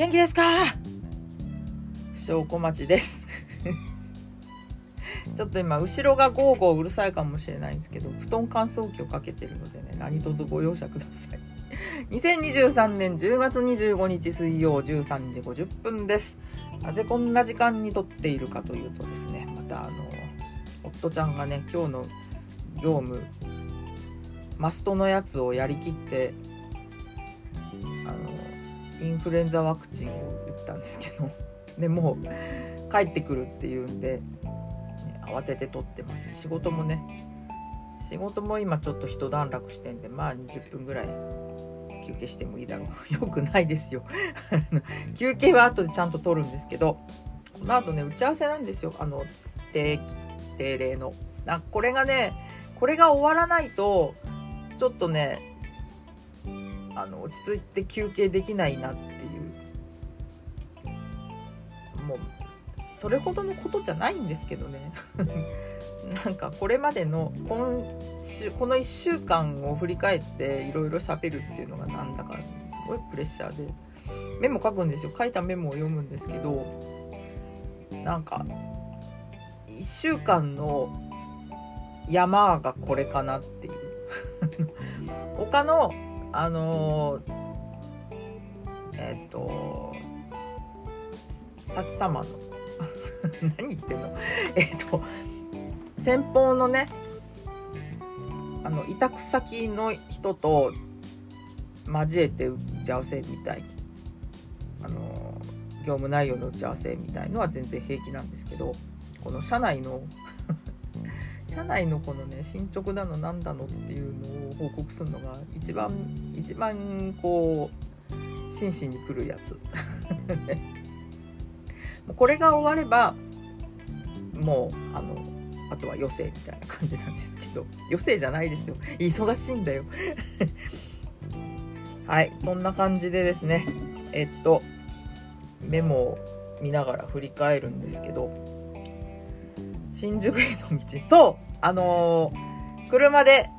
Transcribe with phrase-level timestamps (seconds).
[0.00, 0.42] 元気ですか？
[2.16, 3.26] 証拠待ちです。
[5.36, 11.38] ちょっと今後ろがゴーゴーうるさいかもしれないんですけど布団乾燥機をかけてるのでね何卒ご容赦ください。
[12.14, 16.38] 2023年10月25日水曜13時50分です。
[16.80, 19.90] なぜこんな時間に撮っているかというとですねまたあの
[20.82, 22.06] 夫ちゃんがね今日の
[22.76, 23.20] 業務
[24.56, 26.32] マストのやつをやりきって
[29.00, 31.30] インフルエンザワクチンを打ったんですけど
[31.78, 34.22] でもう帰ってくるっていうんで、ね、
[35.22, 36.34] 慌てて撮ってます。
[36.34, 37.00] 仕事もね
[38.10, 41.06] 仕事も今ちょっと一段落してんでまあ20分ぐらい
[42.04, 42.88] 休憩してもいいだろう。
[43.14, 44.04] よくないですよ。
[45.14, 46.98] 休憩は後でちゃんと取るんですけど
[47.58, 48.94] この後ね打ち合わせなんですよ。
[48.98, 49.24] あの
[49.72, 50.00] 定
[50.58, 51.14] 定例の。
[51.46, 52.32] あこれがね
[52.78, 54.14] これが終わらないと
[54.76, 55.49] ちょっとね
[56.94, 59.14] あの落ち着いて休憩できないなってい
[60.88, 60.90] う
[62.06, 62.18] もう
[62.94, 64.92] それほどのことじゃないんですけどね。
[66.24, 67.84] なんかこれまでの今
[68.24, 72.42] 週この1週間を振り返っていろいろ喋るっていうのがなんだかす
[72.88, 73.72] ごいプレッシャーで
[74.40, 75.12] メモ書くんですよ。
[75.16, 76.66] 書いたメモを読むんですけど
[78.04, 78.44] なんか
[79.68, 80.88] 1週間の
[82.08, 83.74] 山がこれかなっていう。
[85.36, 85.94] 他の
[86.32, 87.20] あの
[88.94, 89.94] えっ、ー、と
[91.62, 92.28] 先様の
[93.58, 94.16] 何言ってんの？
[94.56, 95.02] えっ、と
[95.96, 96.86] 先方のね
[98.64, 100.72] あの委託先の人と
[101.86, 103.64] 交えて打ち合わせみたい
[104.82, 105.40] あの
[105.80, 108.74] 業務内容の打ち合わせみたいのは全然平気なんですけど
[109.24, 110.02] この社内の
[111.50, 115.90] 社内のこのね進捗だのなんだのっていうのを報告するのが一番
[116.32, 119.58] 一番こう真摯に来るやつ。
[122.16, 123.14] これが終われば
[124.32, 125.24] もうあの
[125.72, 128.76] あとは余生みたいな感じなんですけど余生じゃないですよ。
[129.00, 129.84] 忙しいんだよ。
[132.06, 133.66] はいそんな感じでですね。
[134.12, 134.62] えっと
[135.60, 136.18] メモを
[136.62, 138.30] 見ながら振り返るんですけど
[139.94, 140.98] 新宿への道。
[141.08, 143.50] そうあのー、車で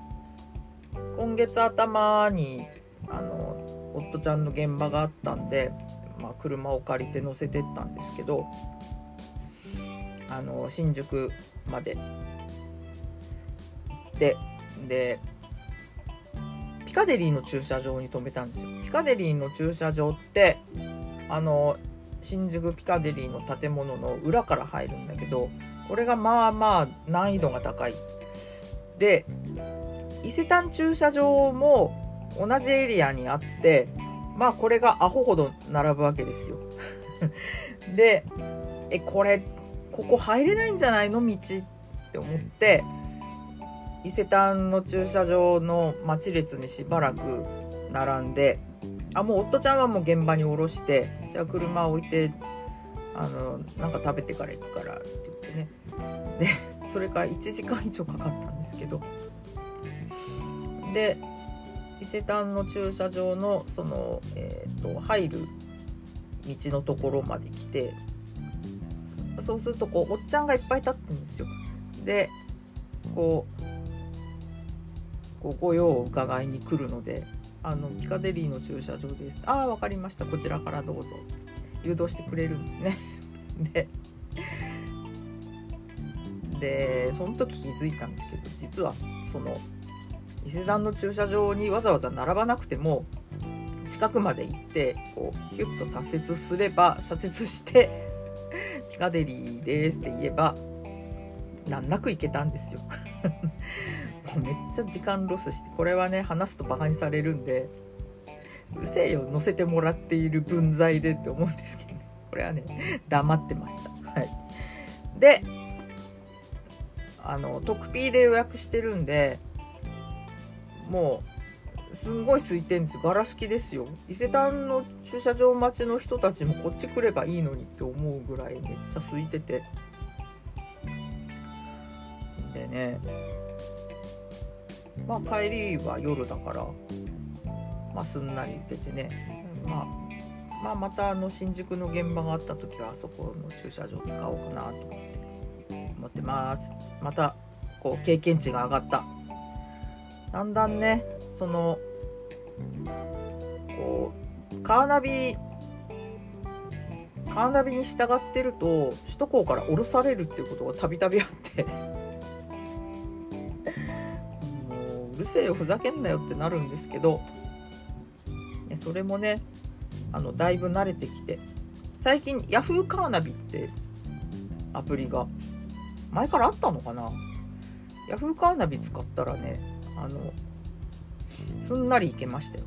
[1.17, 2.67] 今月頭に
[3.09, 5.71] あの夫ちゃんの現場があったんで、
[6.19, 8.47] まあ、車を借りて乗せてったんですけど
[10.29, 11.29] あの新宿
[11.69, 12.01] まで行
[14.15, 14.37] って
[14.87, 15.19] で
[16.85, 18.69] ピカデリーの駐車場に止めたんですよ。
[18.83, 20.57] ピカデリーの駐車場って
[21.29, 21.77] あの
[22.21, 25.49] 新宿ピカデリーの建物の裏から入るんだけど
[25.91, 27.93] これがまあまあ難易度が高い。
[28.97, 29.25] で
[30.23, 33.89] 伊勢丹駐車場も同じエリアにあって
[34.37, 36.55] まあこれがアホほど並ぶわけですよ。
[37.93, 38.23] で
[38.89, 39.43] えこれ
[39.91, 42.85] ここ入れないんじゃないの道って思って
[44.05, 47.19] 伊勢丹の駐車場の待ち列にしばらく
[47.91, 48.59] 並んで
[49.13, 52.31] あもう夫ちゃんはもう現場に降ろしてじゃあ車置いて
[53.13, 54.97] あのなんか食べてから行くから
[55.53, 55.67] ね。
[56.39, 56.47] で
[56.91, 59.01] それから1時間以上かかったんですけど。
[60.93, 61.17] で
[62.01, 65.47] 伊勢丹の駐車場のその、えーと入る
[66.47, 67.93] 道のところまで来て
[69.39, 71.47] そうするとこうおっちゃんがいっぱい立ってるんですよ。
[72.03, 72.29] で
[73.15, 73.63] こう
[75.41, 77.25] こうご用を伺いに来るので
[77.63, 80.25] 「あのピカデリーの駐車場です」「ああ分かりました。
[80.25, 81.09] こちらからどうぞ」
[81.83, 82.97] 誘導してくれるんですね。
[83.73, 83.87] で
[86.61, 88.93] でその時気づいたんですけど実は
[89.27, 89.59] その
[90.45, 93.05] 伊勢丹の駐車場にわざわざ並ばなくても
[93.87, 98.07] 近くまで行ってこうヒュッと左折すれば左折して
[98.89, 100.55] ピカデリーですって言えば
[101.67, 102.79] 難なく行けたんですよ。
[104.35, 107.69] もうめっちゃ時間ロスしてこれはね話すとバカにされるんで
[108.75, 112.07] うるせえよ乗せてもらっている分際でって思うんですけどね。
[112.29, 113.89] これはね黙ってました。
[114.11, 114.29] はい。
[115.19, 115.43] で
[117.31, 119.39] あの特 P で予約してるんで
[120.89, 121.23] も
[121.93, 123.87] うすんごい空いてんですガラスきですよ。
[124.09, 129.63] 伊勢丹の駐車場待ちの人たちもこっち来ればいいのにって思うぐらいめっちゃ空いてて。
[132.53, 132.99] でね
[135.07, 136.65] まあ帰りは夜だから
[137.95, 139.07] まあすんなり出てね。
[139.65, 139.85] まあ
[140.65, 144.89] まあまたあの新宿の現場があった時はあそこの駐車場使おうかなと思っ
[145.67, 146.90] て思ってます。
[147.01, 147.35] また
[147.79, 149.03] こう経験値が上がった。
[150.31, 151.77] だんだんねその
[153.75, 154.13] こ
[154.53, 155.35] うカーナビ
[157.29, 161.63] カーナビに従ってると首都高から降ろされるっていうことがたびたびあって。
[161.63, 161.69] も
[165.11, 167.21] ううるせえよふざけんなよってなるんですけど。
[168.83, 169.41] それもね
[170.13, 171.39] あのだいぶ慣れてきて。
[171.99, 172.87] 最近 Yahoo!
[172.87, 173.69] カーナビって
[174.73, 175.27] アプリが
[176.11, 177.11] 前からあったのかな
[178.09, 178.35] ？Yahoo!
[178.35, 179.59] カーナビ使ったらね
[179.97, 180.33] あの
[181.61, 182.65] すんなり行けましたよ。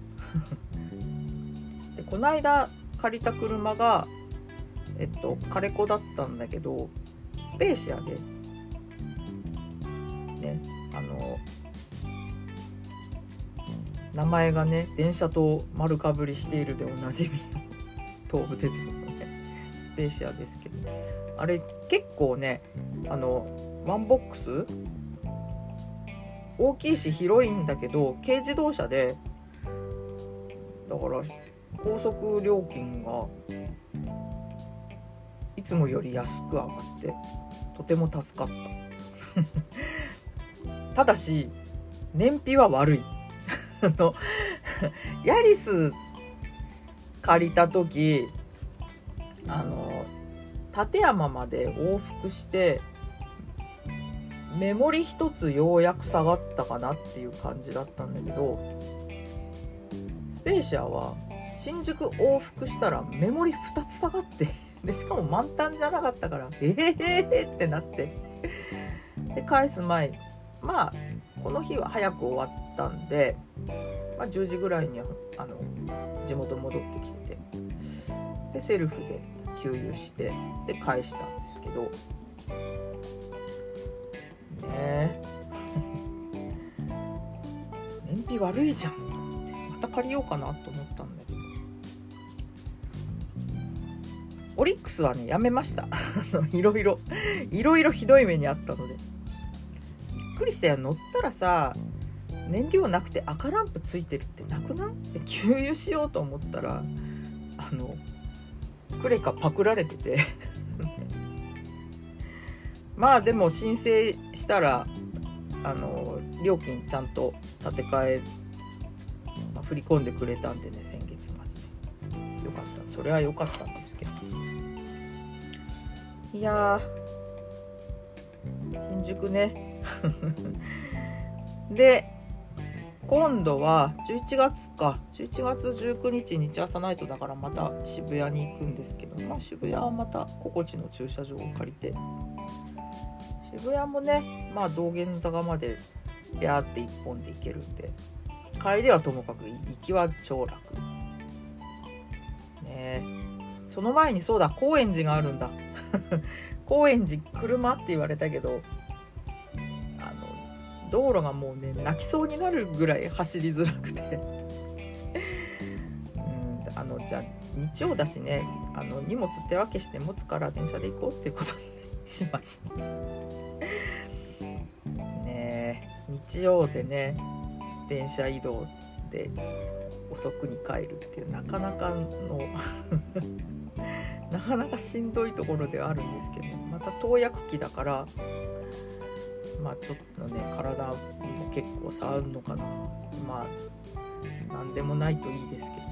[1.96, 2.68] でこの間
[2.98, 4.06] 借りた車が
[4.98, 6.88] えっとカレコだったんだけど
[7.50, 8.18] スペーシアで。
[10.40, 10.60] ね
[10.94, 11.38] あの
[14.12, 17.60] 名前がね電車と丸かぶりしているでおなじみの
[18.30, 19.26] 東武鉄道のね
[19.82, 21.23] スペーシアですけど。
[21.36, 22.62] あれ結構ね
[23.08, 23.46] あの
[23.86, 24.66] ワンボックス
[26.58, 29.16] 大きいし広いんだけど軽自動車で
[30.88, 31.22] だから
[31.78, 33.26] 高速料金が
[35.56, 37.14] いつもより安く上がって
[37.76, 38.54] とても助かった。
[40.94, 41.50] ただし
[42.12, 43.02] 燃費は悪い。
[43.82, 44.14] あの
[45.24, 45.92] ヤリス
[47.20, 48.28] 借りた時
[49.46, 50.06] あの
[50.76, 52.80] 立山まで往復して
[54.58, 58.80] メモリ一つようやく下がったかなっていう感じだったんだけど
[60.34, 61.14] スペーシアは
[61.58, 64.48] 新宿往復したらメモリ2つ下がって
[64.84, 68.14] でしかも満タンじゃなかったからえー、えー、ってなって
[69.34, 70.18] で返す前
[70.60, 70.92] まあ
[71.42, 73.36] この日は早く終わったんで、
[74.18, 75.06] まあ、10時ぐらいには
[75.36, 75.56] あの
[76.26, 77.38] 地元戻ってきてて
[78.52, 80.32] でセルフで給油して
[80.66, 81.90] で返したんですけど。
[84.68, 85.20] ね
[88.06, 88.96] 燃費悪いじゃんっ
[89.46, 91.38] てまた借りようかなと思ったんだけど。
[94.56, 95.88] オリックスはねやめました。
[96.52, 96.98] いろいろ
[97.50, 98.94] いろいろひどい目にあったので。
[98.94, 99.00] び
[100.36, 100.76] っくりしたよ。
[100.78, 101.74] 乗ったらさ
[102.48, 105.20] 燃料なくて赤ランプついてるってなくない？
[105.24, 106.82] 給油しようと思ったら
[107.56, 107.96] あの
[109.04, 110.16] クレカパクられてて。
[112.96, 114.86] まあでも申請したら
[115.62, 118.22] あの料金ちゃんと立て替え、
[119.52, 121.34] まあ、振り込んでくれたんでね先月末
[122.38, 122.90] でよかった。
[122.90, 124.10] それは良かったんですけど。
[126.32, 126.80] いや
[128.72, 129.82] 新宿ね。
[131.70, 132.13] で
[133.06, 134.98] 今度は11月か。
[135.12, 141.94] 11月19日日朝ナイトだからまた渋谷に行くんですけどまあ渋谷はまた心地の駐車場を借りて。
[143.56, 145.78] 渋谷もねまあ道玄坂まで
[146.40, 147.92] ビャーって1本で行けるんで
[148.60, 150.74] 帰りはともかく行きは超楽。
[152.64, 153.02] ね
[153.68, 155.50] その前にそうだ高円寺があるんだ。
[156.66, 158.62] 高円寺車って言われたけど
[160.94, 164.00] 道路がもうね泣きそうになるぐらい走りづらくて。
[166.14, 166.78] うん。
[166.78, 167.22] あのじゃあ
[167.56, 168.44] 日曜だしね
[168.76, 171.62] あの荷物手分けして持つから電車で行こうっていうことに
[172.04, 172.70] しました。
[175.24, 175.88] ね
[176.28, 177.16] 日曜でね
[177.88, 178.64] 電車移動
[179.10, 179.30] で
[180.12, 182.04] 遅くに帰るっていうなかなかの
[184.30, 188.06] なかなかしんどいところではあるんですけどまた投薬期だから
[189.64, 190.94] まあちょっとね体も
[191.50, 192.64] 結構触るのかな。
[193.26, 193.46] まあ
[194.52, 195.82] 何でもないといいですけど。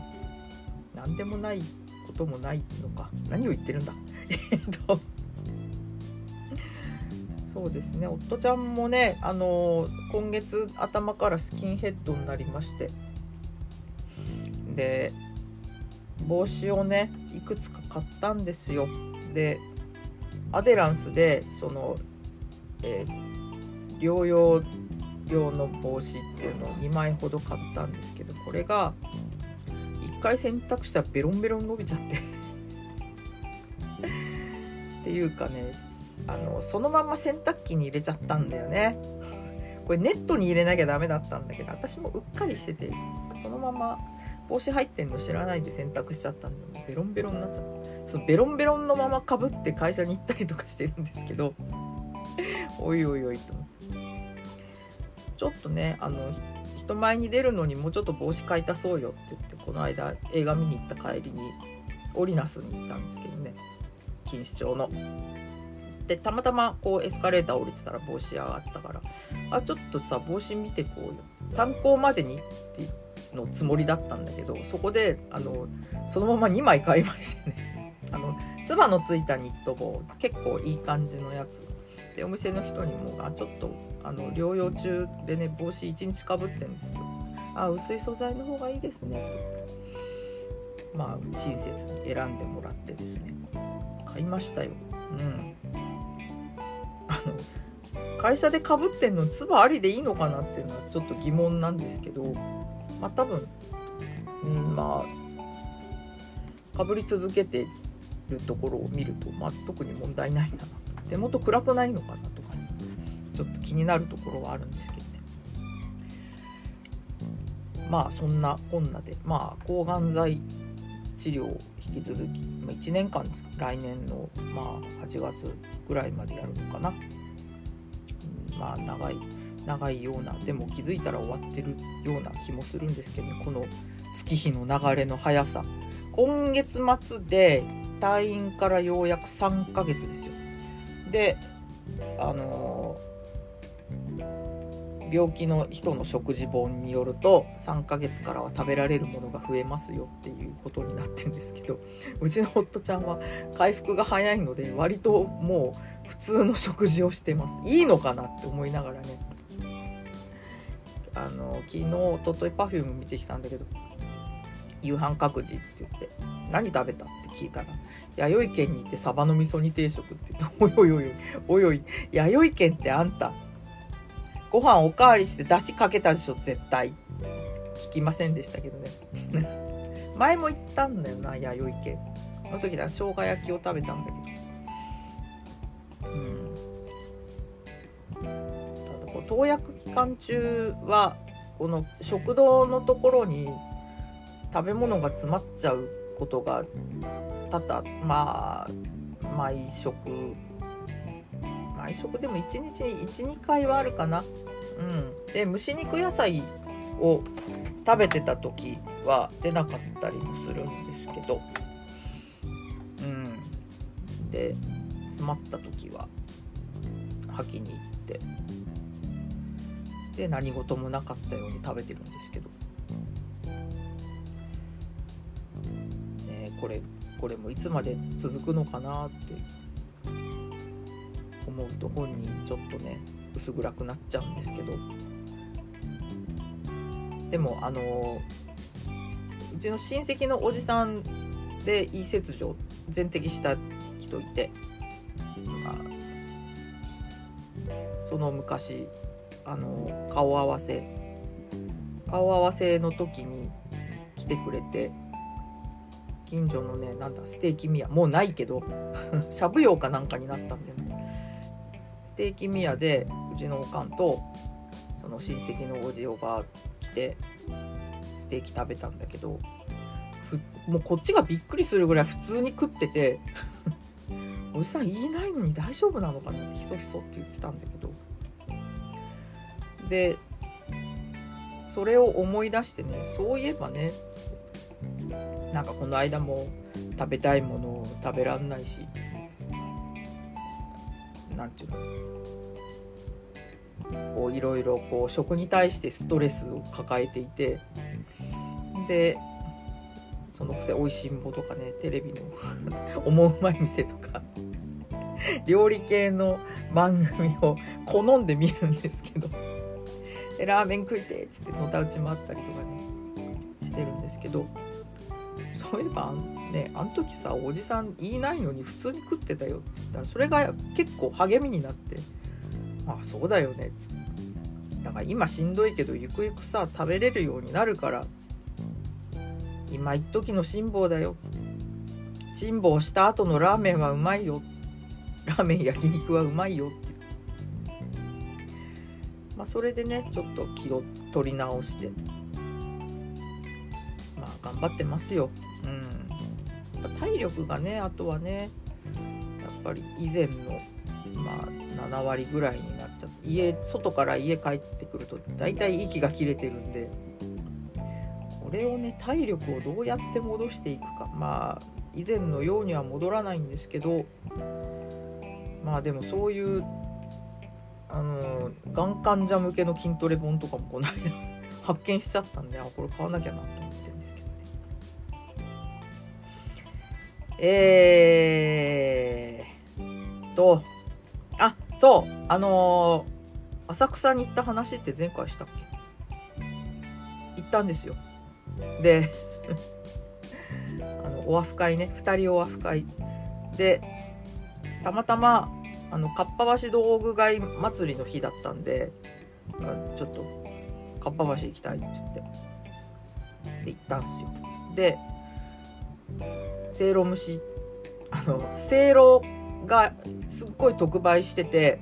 [0.95, 1.63] 何でもない
[2.07, 3.09] こともないのか。
[3.31, 3.95] 何を言ってるんだ。
[4.29, 5.01] えっと。
[7.55, 8.07] そうですね。
[8.07, 12.91] 夫ちゃんもねあの今月頭からスキンヘッドになりまして。
[14.77, 15.13] で
[16.27, 18.87] 帽子をねいくつか買ったんですよ。
[19.33, 19.59] で
[20.53, 21.97] アデランスでその、
[22.83, 23.32] えー、
[24.03, 24.63] 療養
[25.29, 28.93] 用の帽子っていうのを2枚ほど買ったんですけどこれが
[30.03, 32.19] 1回洗濯したらベロンベロン伸びちゃって。
[35.03, 35.73] っていうかね
[36.29, 38.97] あのそのまま洗濯機に入れちゃったんだよね。
[39.85, 42.93] これネットに入れなきゃダメだったんだけど私もうっかりしてて
[43.43, 43.99] そのまま
[44.49, 51.55] 帽子入ってんの知らないで洗濯しちゃったんでベロンベロンになっちゃってそのベロンベロンのままかぶって会社に行ったりとかしてるんですけど
[52.79, 53.55] おいおいおいと。
[55.37, 56.19] ちょっとねあの
[56.77, 61.51] 人前に出るのにもうちょっと帽子買いたそうよって言ってこの間映画見に行った帰りに
[62.15, 63.55] オリナスに行ったんですけどね。
[64.25, 64.89] 錦糸町の。
[66.07, 69.01] でたまたまこうエスカレーター降りてたら帽子屋がったから
[69.51, 71.15] あちょっとさ帽子見てこうよ。
[71.49, 72.39] 参考までにっ
[72.75, 72.89] て
[73.35, 75.69] のつもりだったんだけどそこであの
[76.07, 77.97] そのまま2枚買いましてね。
[78.13, 78.37] あの
[78.67, 81.63] つばのついたニット帽結構いい感じのやつ
[82.17, 83.71] でお店の人にも「あちょっと
[84.03, 87.01] あの療養中でね帽子1日かぶってんですよ」
[87.55, 89.23] あ薄い素材の方がいいですね」
[90.95, 93.35] まあ親切に選んでもらってですね。
[94.07, 94.73] 買いましたよ。
[95.19, 95.55] うん。
[97.09, 102.33] あの会社でかぶってんのつばありでいいのかなっていうのはちょっと疑問なんですけど
[103.01, 103.49] まあ多分、
[104.45, 105.05] うん、ま
[106.75, 107.67] あかぶり続けて
[108.29, 110.73] るところを見ると、まあ、特に問題ないんだな。
[111.13, 112.67] 手元暗くないのかなとかね
[113.35, 115.03] ちょっと気になるところはあるんですけどね。
[117.91, 120.41] まあそんなこんなでまあ抗がん剤
[121.19, 125.55] 治療を引き続き、ま、1年間ですか来年の、まあ、8月
[125.87, 129.17] ぐらいまでやるのかな、うん、まあ長い
[129.67, 133.67] 長いようなでも気づいたら終わってるような気もするんですけどねこの
[134.15, 135.63] 月日の流れの速さ。
[136.13, 137.65] 今月末で
[138.01, 140.42] 退院からようやく3ヶ月ですよ。
[141.13, 141.37] で
[142.19, 151.79] あのー、病気の人の食事本によると3ヶ月からは食べられるものが増えますよっていうことになってるんですけど
[152.21, 153.21] うちの夫ちゃんは
[153.55, 155.77] 回復が早いので割とも
[156.07, 157.69] う普通の食事をしてます。
[157.69, 159.21] いいのかなって思いながらね。
[161.15, 163.67] あの昨日おととい Perfume 見てきたんだけど
[164.83, 166.11] 夕飯各自って言って
[166.51, 167.67] 何食べたって聞いたら
[168.17, 171.13] 弥生県に行ってサバの味噌煮定食って言っておいおいおい
[171.49, 173.33] おいおい弥生県ってあんた
[174.53, 176.93] ご飯おかわりして出汁かけたでしょ絶対。
[177.79, 178.91] 聞きませんでしたけどね。
[180.15, 181.99] 前も言ったんだよな弥生県。
[182.51, 186.11] の時だ生姜焼きを食べたんだけど。
[186.13, 186.55] うん。
[188.21, 191.17] ただこう投薬期間中は
[191.59, 193.49] この食堂のところに
[194.53, 196.65] 食べ物が詰まっちゃうことが
[197.51, 198.71] 多々まあ
[199.37, 200.35] 毎食
[201.77, 204.23] 毎食でも1日に12回はあるかな。
[204.79, 206.43] うん、で蒸し肉野菜
[207.01, 207.23] を
[207.85, 210.63] 食べてた時は出なかったりもするんで
[211.09, 211.41] すけど、
[213.03, 214.55] うん、で
[215.07, 216.09] 詰まった時は
[217.29, 218.21] 吐きに行って。
[220.17, 222.51] で何事もなかったように食べてるんですけど。
[226.63, 226.81] これ
[227.21, 229.35] これもいつまで続くのかなって。
[231.47, 232.99] 思うと本人ちょっとね
[233.35, 234.73] 薄暗くなっちゃうんですけど。
[237.31, 238.21] でもあの
[239.55, 241.03] うちの親戚のおじさん
[241.65, 242.55] で胃切除
[242.91, 243.57] 全摘した
[244.01, 244.51] 人いて、
[245.47, 245.75] まあ、
[248.09, 248.87] その昔
[249.45, 250.83] あの顔合わせ。
[252.09, 253.51] 顔合わせの時に
[254.15, 255.02] 来てくれて。
[256.33, 258.63] 近所のねなんだステーキミヤもうないけど
[259.29, 260.93] しゃぶ用かなんかになったんだよね。
[262.07, 264.23] ステーキミヤでうちのおかんと
[264.99, 266.43] その親戚のおじおば
[266.81, 267.19] 来て
[268.19, 269.39] ステーキ食べたんだけど
[270.67, 273.21] もうこっちがびっくりするぐらい普通に食ってて
[274.55, 277.91] おじさん言いないのに大丈夫なのかなってひそひそって言ってたんだけど。
[279.91, 280.17] で
[281.69, 284.23] それを思い出してねそういえばねつっ
[285.11, 285.42] て。
[285.53, 286.49] なんかこの間も
[286.99, 288.81] 食べたいものを食べらんないし
[291.37, 291.87] 何て言うの？
[294.15, 297.59] こういろいろこう食に対してストレスを抱えていて
[298.89, 299.19] で
[300.31, 302.21] そのくせ「おいしんぼ」とかねテレビの
[303.05, 304.23] 思うまい店とか
[305.47, 306.39] 料理系の
[306.73, 309.29] 番組を好んで見るんですけど
[310.45, 312.67] ラーメン食いてっつってのたうちもあったりとかね
[313.63, 314.47] してるんですけど
[315.73, 316.13] そういえば
[316.53, 321.99] ねあの時さおじさん言いないのに普通に食ってたよって言ったらそれが結構励みになって
[322.87, 323.95] ああそうだよねっつって。
[324.85, 328.05] だから今しんどいけどゆくゆくさ食べれるようになるから
[329.71, 331.39] 今一時の辛抱だよっつって。
[332.35, 334.43] 辛抱した後のラーメンはうまいよ
[335.25, 336.77] ラーメン焼肉はうまいよって。
[339.39, 341.91] まあそれでねちょっと気を取り直して。
[344.43, 345.31] 頑張ってますよ。
[345.65, 346.89] うん。
[347.01, 348.51] 体力がねあとはね
[349.41, 350.61] やっぱり以前の
[351.15, 356.91] まあ7割ぐらいになっちゃって家外から家帰ってくると大体息が切れてるんで
[358.43, 361.11] これをね体力をどうやって戻していくか。
[361.15, 364.07] まあ以前のようには戻らないんですけど
[365.63, 366.65] まあでもそういう
[367.89, 370.93] あのがん患者向けの筋トレ本とかもこの間
[371.63, 373.72] 発見しちゃったんであこれ買わなきゃなと思って。
[377.45, 380.63] えーと、
[381.41, 385.49] あ、そう、あのー、浅草に行った話って前回したっ
[386.39, 386.45] け？
[387.43, 387.97] 行ったんですよ。
[388.81, 389.11] で、
[391.05, 392.87] あの、オアフ会ね、2人オアフ会。
[393.57, 393.81] で、
[394.85, 395.51] たまたま、
[395.91, 398.93] あの、かっぱ橋道具街祭りの日だったんで、
[399.97, 400.23] ちょっと、
[401.01, 402.21] かっぱ橋行きたいって言って、
[403.65, 404.29] で、行ったんですよ。
[404.77, 404.97] で、
[406.73, 407.41] せいろ蒸し
[408.11, 409.23] あのせいろ
[409.67, 409.93] が
[410.29, 411.79] すっごい特売してて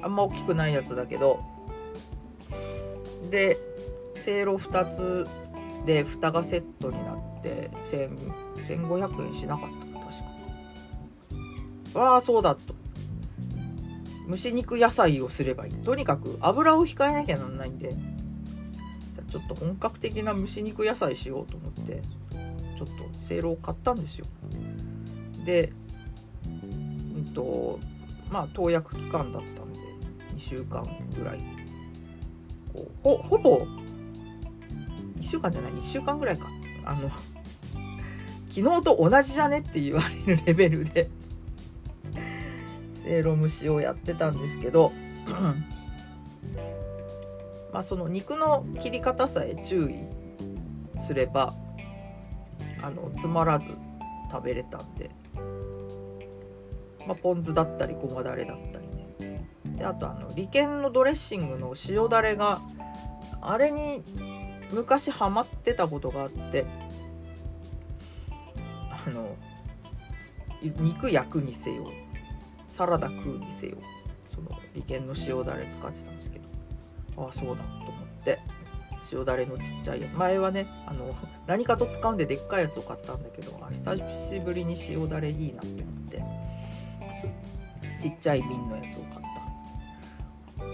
[0.00, 1.40] あんま大きくないやつだけど。
[3.30, 3.56] で
[4.16, 5.26] せいろ2つ
[5.86, 7.70] で蓋がセットになって
[8.66, 10.12] 1500円しなかった確
[11.94, 11.98] か。
[11.98, 12.74] わあそうだと。
[14.28, 15.72] 蒸し肉野菜をすればいい。
[15.72, 17.96] とにかく油を控えなきゃなんないんで。
[19.30, 22.02] ちょっと本格的な蒸し肉野菜しようと思って。
[22.86, 24.26] ちょっとせいろを買ったんですよ。
[25.44, 25.72] で
[26.44, 27.78] うんと
[28.30, 29.78] まあ投薬期間だったんで
[30.34, 30.86] 2週間
[31.16, 31.40] ぐらい。
[32.72, 33.66] こうほほぼ
[35.18, 36.48] 1週間じゃない1週間ぐらいか。
[36.84, 37.08] あの
[38.48, 41.08] 昨日と同じじゃねって言われるレベルで
[43.02, 44.92] せいろ蒸しをやってたんですけど
[47.72, 51.54] まあその肉の切り方さえ注意すれば
[52.82, 53.70] あのつまらず
[54.30, 55.10] 食べれたんで、
[57.06, 59.46] まあ、ポン酢だったりごまだれだったりね。
[59.76, 62.60] であとあの利権のドレッシングの塩だれが
[63.40, 64.02] あれに
[64.72, 66.64] 昔ハマってたことがあって
[69.06, 69.36] あの
[70.62, 71.90] 肉焼くにせよ
[72.68, 73.76] サラダ食うにせよ
[74.26, 76.52] その利権の塩だれ使ってたんですけど。
[77.16, 78.38] ああそうだと思って。
[79.12, 81.14] 塩だれのちっちゃい前はねあの
[81.46, 86.22] 何かと使うんででっかいやつを買ったんだけど久しぶりに塩だれいいなと思って
[88.00, 89.22] ちっちゃい瓶のやつを買った。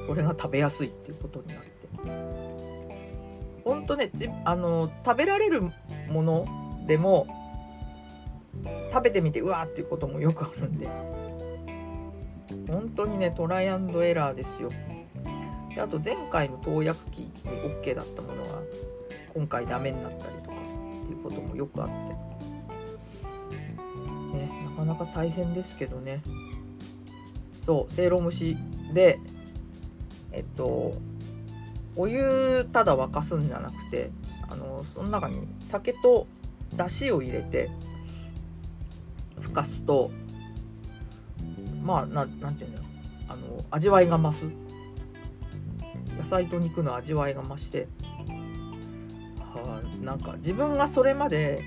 [0.07, 1.68] これが食べやすいっていうことになって。
[3.64, 4.11] ほんとね
[4.44, 5.61] あの食べられる
[6.11, 6.46] もの
[6.87, 7.27] でも
[8.90, 10.88] 食べてみてうわーっていうこともよくあるんで。
[12.68, 14.70] 本当にねトライアンドエラーですよ。
[15.79, 18.62] であと前回の投薬機に OK だったものが
[19.33, 20.57] 今回ダメになったりとか
[21.05, 21.95] っていうこともよくあって。
[24.37, 26.21] ねなかなか大変ですけどね。
[27.64, 28.57] そうせいろ蒸し
[28.93, 29.21] で
[30.33, 30.95] えっと
[31.95, 34.11] お湯ただ沸かすんじゃなくて
[34.49, 36.27] あのその中に酒と
[36.75, 37.71] だしを入れて
[39.41, 40.11] ふかすと
[41.85, 42.88] まあななんていうんだろう
[43.29, 44.67] あの味わいが増す。
[46.18, 47.87] 野菜と肉の味わいが増して、
[49.38, 51.62] はあ、なんか自分がそれまで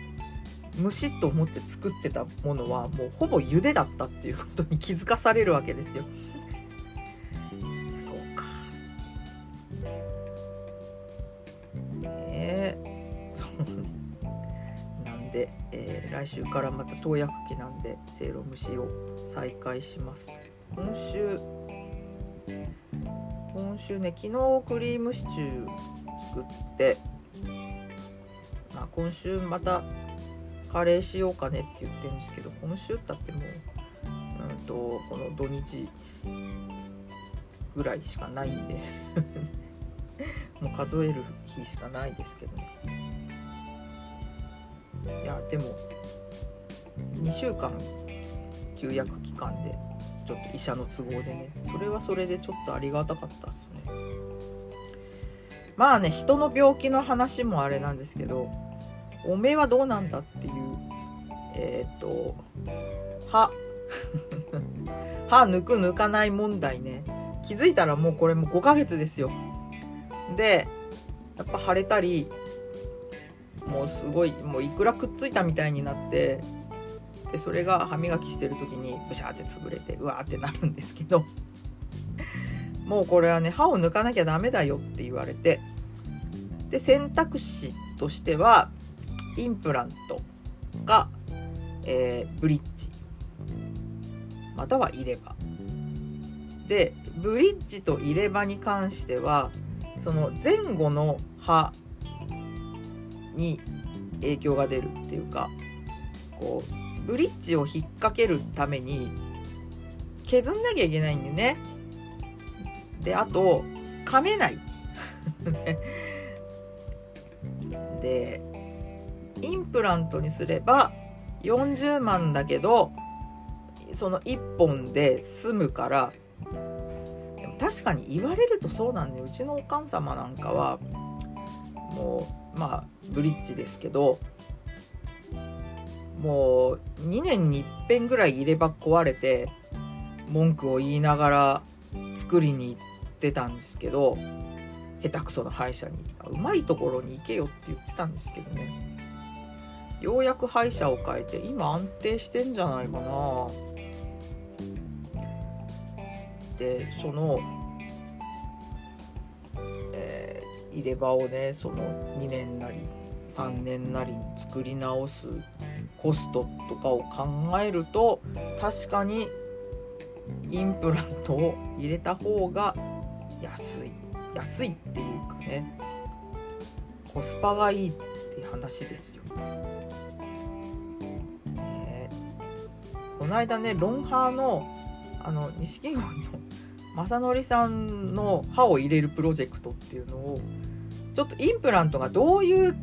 [0.82, 6.04] 蒸しと思って作ってたものはもうほぼ茹でだったっていうことに気づかされるわけですよ。
[8.06, 8.44] そうか。
[12.00, 12.78] ねえ。
[15.06, 18.88] なんで、えー、来週からまた投薬期なんでせいろ蒸しを
[19.34, 20.26] 再開します。
[20.76, 21.40] 今週
[23.54, 25.68] 今週ね昨日クリームシチュー
[26.30, 26.98] 作って、
[28.74, 29.84] まあ、今週また
[30.72, 35.90] カレーしようかねって言ってるんですけど今週ったってもう、うんと、この土日
[37.76, 38.80] ぐらいしかないんで
[40.62, 42.70] もう数える日しかないですけどね。
[45.24, 45.64] いやでも
[47.16, 47.72] 2週間
[48.76, 49.76] 休薬期間で
[50.26, 51.50] ちょっと医者の都合でね。
[51.64, 53.82] それはそれでちょっとありがたかったっすね。
[55.78, 58.52] まあね人の病気の話もあれなんですけど
[59.26, 60.54] おめえはどうなんだっていう
[61.56, 62.36] えっ、ー、と
[63.30, 63.52] 歯。
[65.30, 67.04] 歯抜く抜かない問題ね。
[67.44, 69.32] 気づいたらもうこれも5ヶ月ですよ。
[70.36, 70.68] で
[71.38, 72.28] やっぱ腫れたり
[73.66, 76.42] もうすごいもういくらくっついたみたいになって
[77.32, 81.24] でそれが歯磨きしてる時にブシャーって潰れてうわーってなるんですけど
[82.86, 85.60] もうこれはね歯を抜かなきゃダメだよって言われて
[86.70, 88.70] で選択肢としては
[89.38, 90.22] インプラント
[90.86, 91.10] か、
[91.86, 92.92] えー、ブリッジ。
[94.56, 95.36] または入れ歯。
[96.68, 99.52] でブリッジと入れ歯に関しては
[99.98, 101.74] その前後の歯
[103.36, 103.60] に
[104.22, 105.50] 影響が出るっていうか
[106.40, 109.12] こうブリッジを引っ掛けるために
[110.26, 111.58] 削んなきゃいけないんだよね。
[113.02, 113.64] であと
[114.06, 114.58] 噛めない
[118.02, 118.42] で
[119.42, 120.92] インプラントにすれば
[121.42, 122.92] 40万だけど
[123.94, 126.14] その1本で済むから
[127.40, 130.80] でも確かに言われるとそうなんでうちのお母様なんかは
[131.96, 134.20] もうまあブリッジですけど
[136.22, 139.50] もう2年に1遍ぐらい入れ歯壊れて
[140.30, 141.62] 文句を言いながら
[142.16, 144.18] 作りに行ってたんですけど
[145.02, 145.98] 下手くそな歯医者に
[146.30, 148.92] うまいところに行けよって言ってたんですけどね。
[150.00, 153.48] ようやく歯医者を変えて今安定してんじゃないかな。
[156.58, 157.40] でその、
[159.94, 161.84] えー、入れ歯をねその
[162.20, 162.82] 2年なり
[163.28, 165.28] 3年なりに作り直す
[166.02, 167.28] コストとかを考
[167.60, 168.22] えると
[168.60, 169.28] 確かに
[170.50, 172.76] インプラントを入れた方が
[173.42, 173.92] 安い
[174.36, 175.78] 安いっていうかね
[177.14, 178.02] コスパがいいって
[178.50, 179.24] 話ですよ。
[181.54, 182.10] ね、
[183.20, 184.68] この間ねロンハーの
[185.24, 186.12] あの錦鯉の
[186.96, 190.40] 正則さんの歯を入れるプロジェクトっていうのを
[191.14, 192.76] ちょっとインプラントがどういう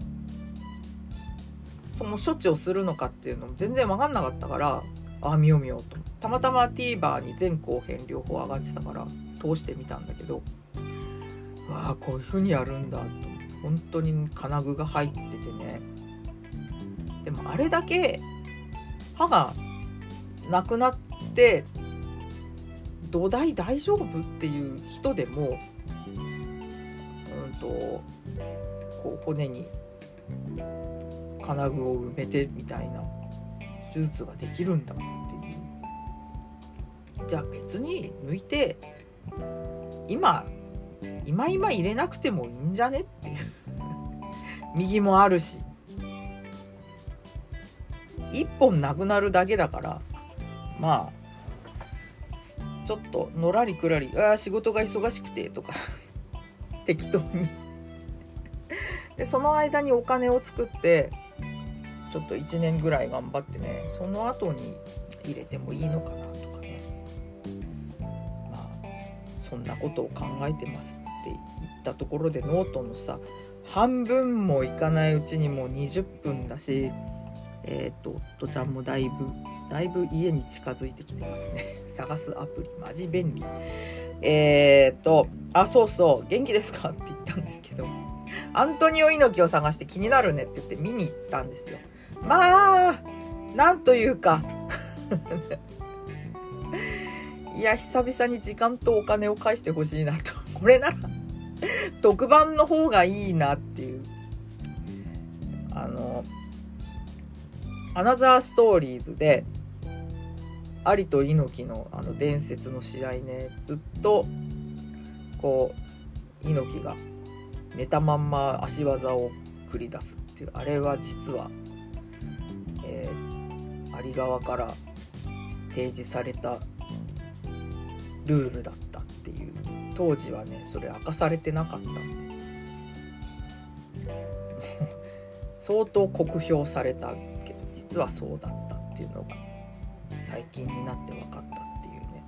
[1.98, 4.82] その処置をするのかっていうのも全然分かんなかったから
[5.20, 5.96] ああ見よう見ようと。
[6.20, 9.06] たまたま TVer に前後編両方上がってたから
[9.40, 10.36] 通してみたんだけど
[11.68, 13.04] わあこういう風にやるんだと。
[13.62, 15.80] 本当に金具が入っててね。
[17.24, 18.20] でもあれだけ
[19.14, 19.52] 歯が
[20.50, 20.96] なくなっ
[21.34, 21.64] て
[23.10, 25.58] 土台大丈夫っていう人でも
[27.26, 27.66] うんと
[29.02, 29.66] こう骨に
[31.48, 33.02] 金具を埋めてみたいな
[33.92, 35.06] 手術ができるんだってい
[37.24, 37.26] う。
[37.26, 38.76] じゃあ別に抜いて
[40.08, 40.44] 今
[41.24, 43.36] 今今入れなくてもいいんじゃねっていう。
[44.76, 45.58] 右もあるし。
[48.32, 50.02] 1本なくなるだけだから
[50.78, 55.72] まあちょっとのらりくらり「ああ仕事が忙しくて」とか
[56.84, 57.48] 適当に。
[59.16, 61.10] でその間にお金を作って
[62.12, 64.74] ちょっと1年ぐらい頑張ってねその後に
[65.24, 66.80] 入れてもいいのかなとかね。
[68.50, 68.68] まあ
[69.48, 71.38] そんなことを考えてますって言っ
[71.84, 73.18] たところでノートのさ
[73.64, 76.90] 半分もいかないうちにもう20分だし
[77.64, 79.26] えっ、ー、と夫ちゃんもだいぶ
[79.70, 81.64] だいぶ家に近づいてきてますね。
[81.88, 83.44] 探すアプリマジ便利。
[84.22, 86.90] えっ、ー、とあそうそう元気ですか？
[86.90, 87.86] って言ったんですけど
[88.54, 91.78] アントニオ猪木を探して気になるねって言って見に行ったんですよ。
[92.22, 93.00] まあ、
[93.54, 94.42] なんというか
[97.56, 100.32] いや、久々に時間とお金を返してほしいなと。
[100.54, 100.96] これなら
[102.02, 104.04] 特番の方がいいなっていう。
[105.72, 106.24] あの、
[107.94, 109.44] アナザーストーリーズで、
[110.84, 114.24] アリと猪木のあの伝説の試合ね、ずっと、
[115.38, 115.74] こ
[116.44, 116.94] う、猪木が
[117.74, 119.32] 寝たまんま足技を
[119.68, 121.50] 繰り出すっていう、あれは実は
[124.04, 124.74] 有側から
[125.70, 126.58] 提示された
[128.26, 129.58] ルールだったっていう。
[129.98, 131.90] 当時はねそれ明かされてなかった。
[131.90, 131.94] ん
[134.04, 134.26] で
[135.52, 139.30] 相当酷評されたけど実はそうだったっていうのが
[140.22, 141.42] 最近になって分かったっ
[141.82, 142.24] ていうね。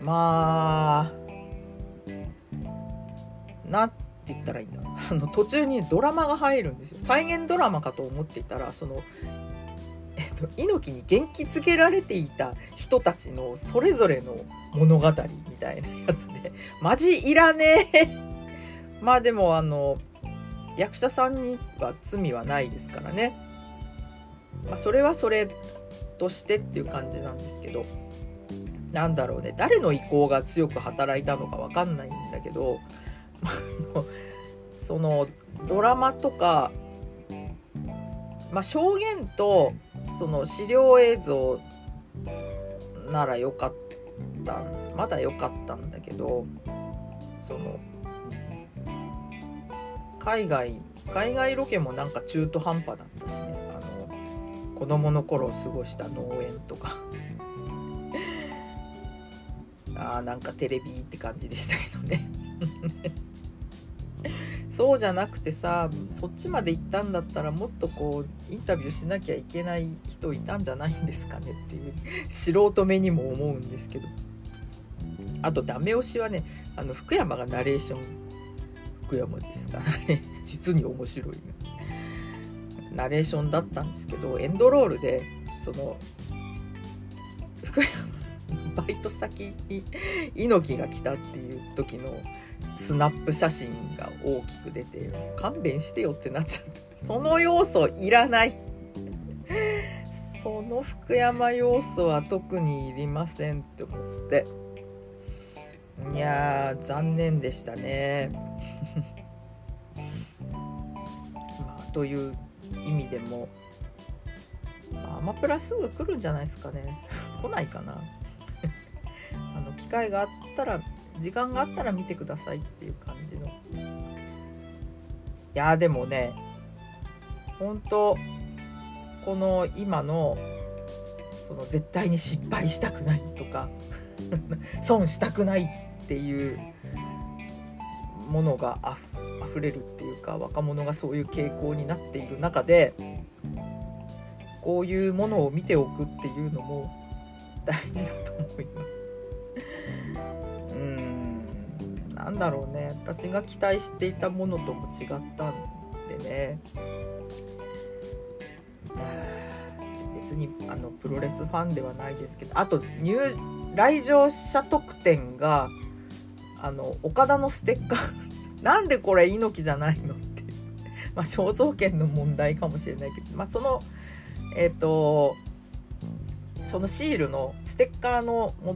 [0.00, 1.23] まあ
[4.24, 4.80] なんて言ったらいいんだ。
[5.10, 6.98] あの途中にドラマが入るんですよ。
[7.02, 9.02] 再現ドラマかと思っていたらその
[10.16, 14.36] えっと、猪木に元気づけられていた人たちのそれぞれの
[14.72, 15.10] 物語
[15.50, 18.06] みたいなやつで、 マジいらねえ。
[19.02, 19.98] まあでもあの、
[20.76, 23.36] 役者さんには罪はないですからね。
[24.68, 25.48] まあそれはそれ
[26.16, 27.84] としてっていう感じなんですけど、
[28.92, 32.78] なんだろうね、誰の意向が強く働いたのかわかんないんだけど、
[34.74, 35.28] その
[35.66, 36.70] ドラマとか、
[38.52, 39.72] まあ、証言と
[40.18, 41.60] その資料映像
[43.10, 43.74] ならよかっ
[44.44, 44.62] た
[44.96, 46.46] まだ良かったんだけど
[47.38, 47.78] その
[50.18, 50.80] 海外
[51.10, 53.54] 海外ロケもなんか中途半端だったしね。
[53.70, 56.88] あの子供の頃過ごした農園とか。
[59.96, 62.28] あーなんかテレビって感じでしたけどね。
[64.74, 71.92] そうじゃなくてさそっちまで行ったんだったらもっとこうインタビューしなきゃいけない人いたんじゃないんですかねっていう
[72.28, 74.08] 素人目にも思うんですけど。
[75.42, 76.42] あとダメ押しはね
[76.74, 78.00] あの福山がナレーション
[79.04, 80.22] 福山ですからね。
[80.44, 81.36] 実に面白い。
[82.94, 85.22] ナレーションだったんですけどエンドロールで
[85.62, 85.96] その
[87.62, 89.84] 福山のバイト先に
[90.34, 92.16] 猪木が来たっていう時の
[92.76, 96.80] スナップ写真が大きく出て勘弁してよってなっちゃった。
[97.06, 98.54] その要素いらない。
[100.42, 104.44] その福山要素は特にいりませんって思って。
[106.12, 108.30] いや残念でしたね。
[110.50, 112.34] まあという
[112.86, 113.48] 意味でも、
[114.92, 116.98] アマプラすぐ来るんじゃないですかね。
[117.40, 118.02] 来ないかな。
[119.56, 120.80] あの機会があったら
[121.20, 123.50] 時間があったら見てくださいっていう感じのい
[125.54, 126.32] やでもね
[127.58, 128.16] 本当
[129.24, 130.36] この今の
[131.46, 133.68] その絶対に失敗したくないとか
[134.82, 136.58] 損したくないっていう
[138.28, 138.96] ものがあ
[139.52, 142.94] ふれるっていうか若者がそういう傾向になっている中で
[144.60, 146.90] こういうものを見ておくっていうのも
[147.64, 149.03] 大事だと思います。
[152.24, 152.88] なんだろうね。
[153.04, 155.54] 私が期待していたものとも違ったん
[156.18, 156.58] でね。
[160.22, 162.58] 別にあのプロレスファンではないですけど。
[162.58, 163.18] あと入
[163.74, 165.68] 来場者特典が
[166.62, 168.14] あの岡田のステッカー。
[168.64, 170.44] なんでこれ猪木じゃないのって。
[171.14, 173.36] まあ肖像権の問題かもしれないけど。
[173.36, 173.82] まあその
[174.56, 175.36] えっ、ー、と
[176.64, 178.74] そのシールのステッカーのも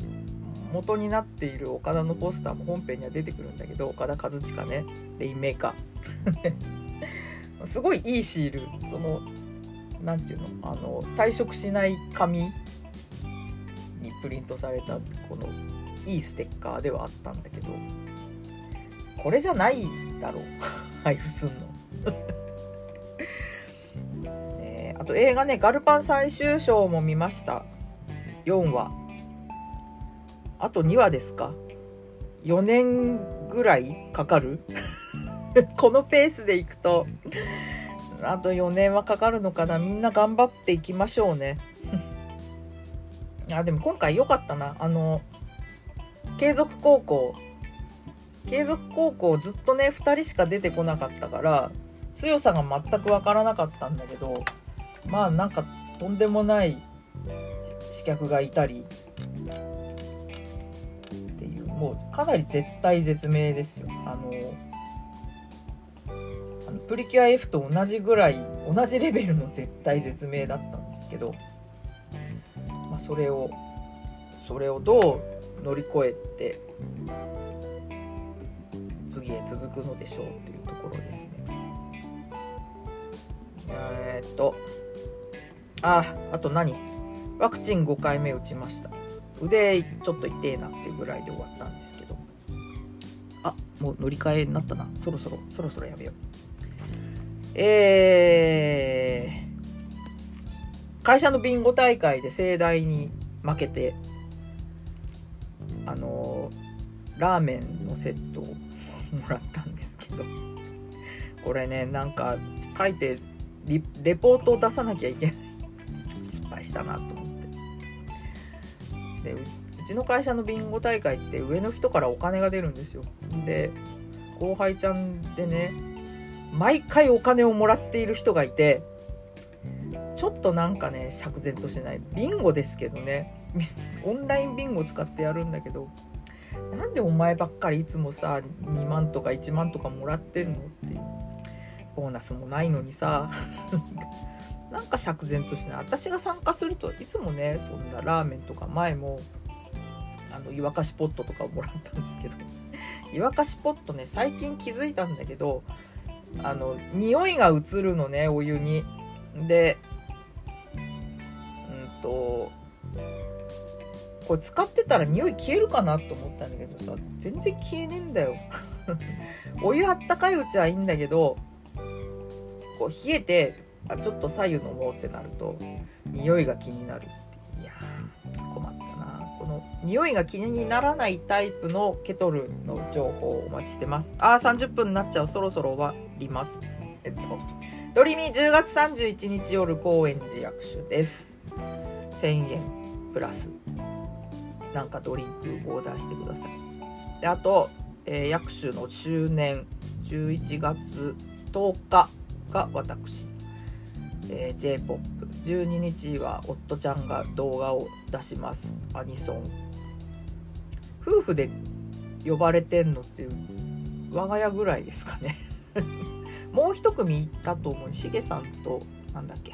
[0.72, 4.84] 元になっている岡田のポスターも本編には出てくるんだけど岡田和親ね
[5.18, 7.64] レインメーカー。
[7.66, 8.68] すごいいいシール。
[8.90, 9.20] その
[10.00, 12.52] 何て言うのあの退職しない紙に
[14.22, 15.48] プリントされたこの
[16.06, 17.68] いいステッカーではあったんだけど
[19.16, 19.82] これじゃない
[20.20, 20.44] だろう。
[21.04, 21.54] 配布すんの。
[24.58, 27.64] ね、あと映画ね「ガルパン最終章」も見ました。
[28.44, 28.97] 4話。
[30.58, 31.52] あと2話ですか
[32.44, 34.60] ？4年ぐらいかかる？
[35.76, 37.06] このペースでいくと。
[38.22, 39.78] あと4年はかかるのかな？
[39.78, 41.58] みんな頑張っていきましょうね。
[43.52, 44.74] あでも今回良かったな。
[44.78, 45.20] あの
[46.38, 47.34] 継続高校。
[48.46, 51.70] 継続高校ずっとね2人しか出てこなかったから
[52.14, 54.42] 強さが全く分からなかったんだけど
[55.06, 55.64] まあなんか
[55.98, 56.82] とんでもない
[57.90, 58.86] 刺客がいたり
[61.78, 63.86] もうかなり絶対絶命ですよ。
[64.04, 64.32] あの
[66.66, 68.36] あのプリキュア F と同じぐらい
[68.68, 71.34] 同じレベルの絶対絶命だったんですけど、
[72.90, 73.48] まあ、それを
[74.42, 75.22] それをど
[75.60, 76.60] う乗り越えて
[79.08, 81.28] 次へ続くのでしょうっていうところですね。
[83.70, 84.54] えー、っと
[85.82, 86.74] ああと何？
[87.38, 88.90] ワクチン5回目打ちました。
[89.40, 91.57] 腕ちょっと痛えなっていうぐらいで終わった
[93.80, 94.88] もう乗り換えになったな。
[95.02, 96.14] そろそろそろそろやめよう。
[97.54, 103.10] えー、会社のビンゴ大会で盛大に
[103.42, 103.94] 負けて
[105.86, 106.50] あの
[107.16, 108.54] ラーメンのセットをも
[109.28, 110.24] らったんですけど
[111.42, 112.36] これねなんか
[112.76, 113.18] 書いて
[113.64, 115.34] リレポートを出さなきゃいけない。
[116.30, 117.26] 失敗したなと思っ
[119.22, 119.32] て。
[119.32, 119.38] でう
[119.86, 123.02] ちの会社のビンゴ大会って上の人からお金が出るんですよ。
[123.44, 123.70] で
[124.38, 125.72] 後輩ちゃんでね
[126.52, 128.82] 毎回お金をもらっている人がいて
[130.16, 132.00] ちょっとなんかね釈然としない。
[132.14, 133.34] ビンゴですけどね。
[134.04, 135.88] オンラインビンゴ使ってやるんだけど
[136.76, 141.00] なんでお前ばっかりいつもさ2万とか1万とかもらってんのっていう。
[141.96, 143.30] ボーナスもないのにさ。
[144.70, 145.78] なんか釈然としない。
[145.78, 149.20] 私が参加するといつもねそんなラーメンとか前も
[150.30, 152.36] あの湯沸かしポットとかをもらったんですけど。
[153.12, 155.62] 湯沸かしポットね最近気づいたんだけど
[156.42, 158.84] あの匂いが移るのねお湯に。
[159.46, 159.76] で
[160.74, 162.50] うんと
[164.26, 168.36] これ使ってたら匂い消えるかなと思ったんだけどさ全然消えねえんだよ。
[169.62, 171.36] お湯あったかいうちはいいんだけど
[172.78, 173.54] こう冷えて
[173.88, 175.56] あちょっと左右飲もうってなると
[176.06, 177.08] 匂いが気になる。
[179.58, 184.14] の匂いが気にならないタイプのケトルの情報をお待ちしてます。
[184.18, 185.28] あー30分になっちゃう。
[185.28, 186.60] そろそろ終わります。
[187.04, 187.38] えっと。
[187.94, 191.36] ドリミ10月31日夜高円寺役所です。
[192.20, 192.62] 1000円。
[193.12, 193.48] プラス。
[194.74, 195.26] なんかドリン
[195.64, 197.20] クオーダーしてください。
[197.20, 197.70] であと、
[198.04, 199.66] えー、薬種の周年。
[200.04, 201.14] 11月
[201.52, 202.08] 10日
[202.50, 203.26] が私。
[204.30, 208.74] えー、j p o p 12日は夫ちゃんが動画を出します。
[208.92, 209.44] アニソン。
[211.00, 211.48] 夫婦で
[212.24, 213.30] 呼ばれてんのっていう
[214.12, 215.36] 我が家ぐらいですかね。
[216.52, 217.92] もう一組いたと思う。
[217.92, 218.82] しげさんと
[219.14, 219.52] なんだっけ。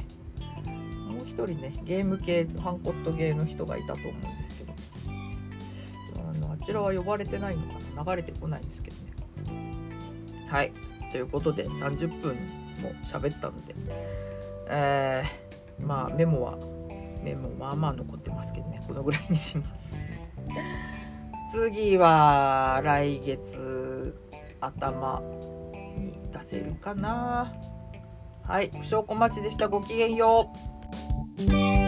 [1.08, 4.72] もう一人ねゲーム系ハンコットゲーの人がいたと思うんですけど。
[6.20, 8.14] あのあちらは呼ばれてないのかな。
[8.14, 9.12] 流れてこないんですけどね。
[10.48, 10.72] はい。
[11.12, 12.34] ということで30分
[12.82, 13.74] も喋ったので。
[14.66, 15.43] えー、
[15.78, 16.58] まあメモは
[17.22, 18.82] メモまあまあ残ってますけどね。
[18.86, 19.96] このぐらいにします。
[21.52, 24.18] 次は来月
[24.60, 25.22] 頭
[25.96, 27.52] に出せるかな。
[28.42, 29.68] はい不祥小町でした。
[29.68, 30.52] ごきげんよ
[31.38, 31.83] う。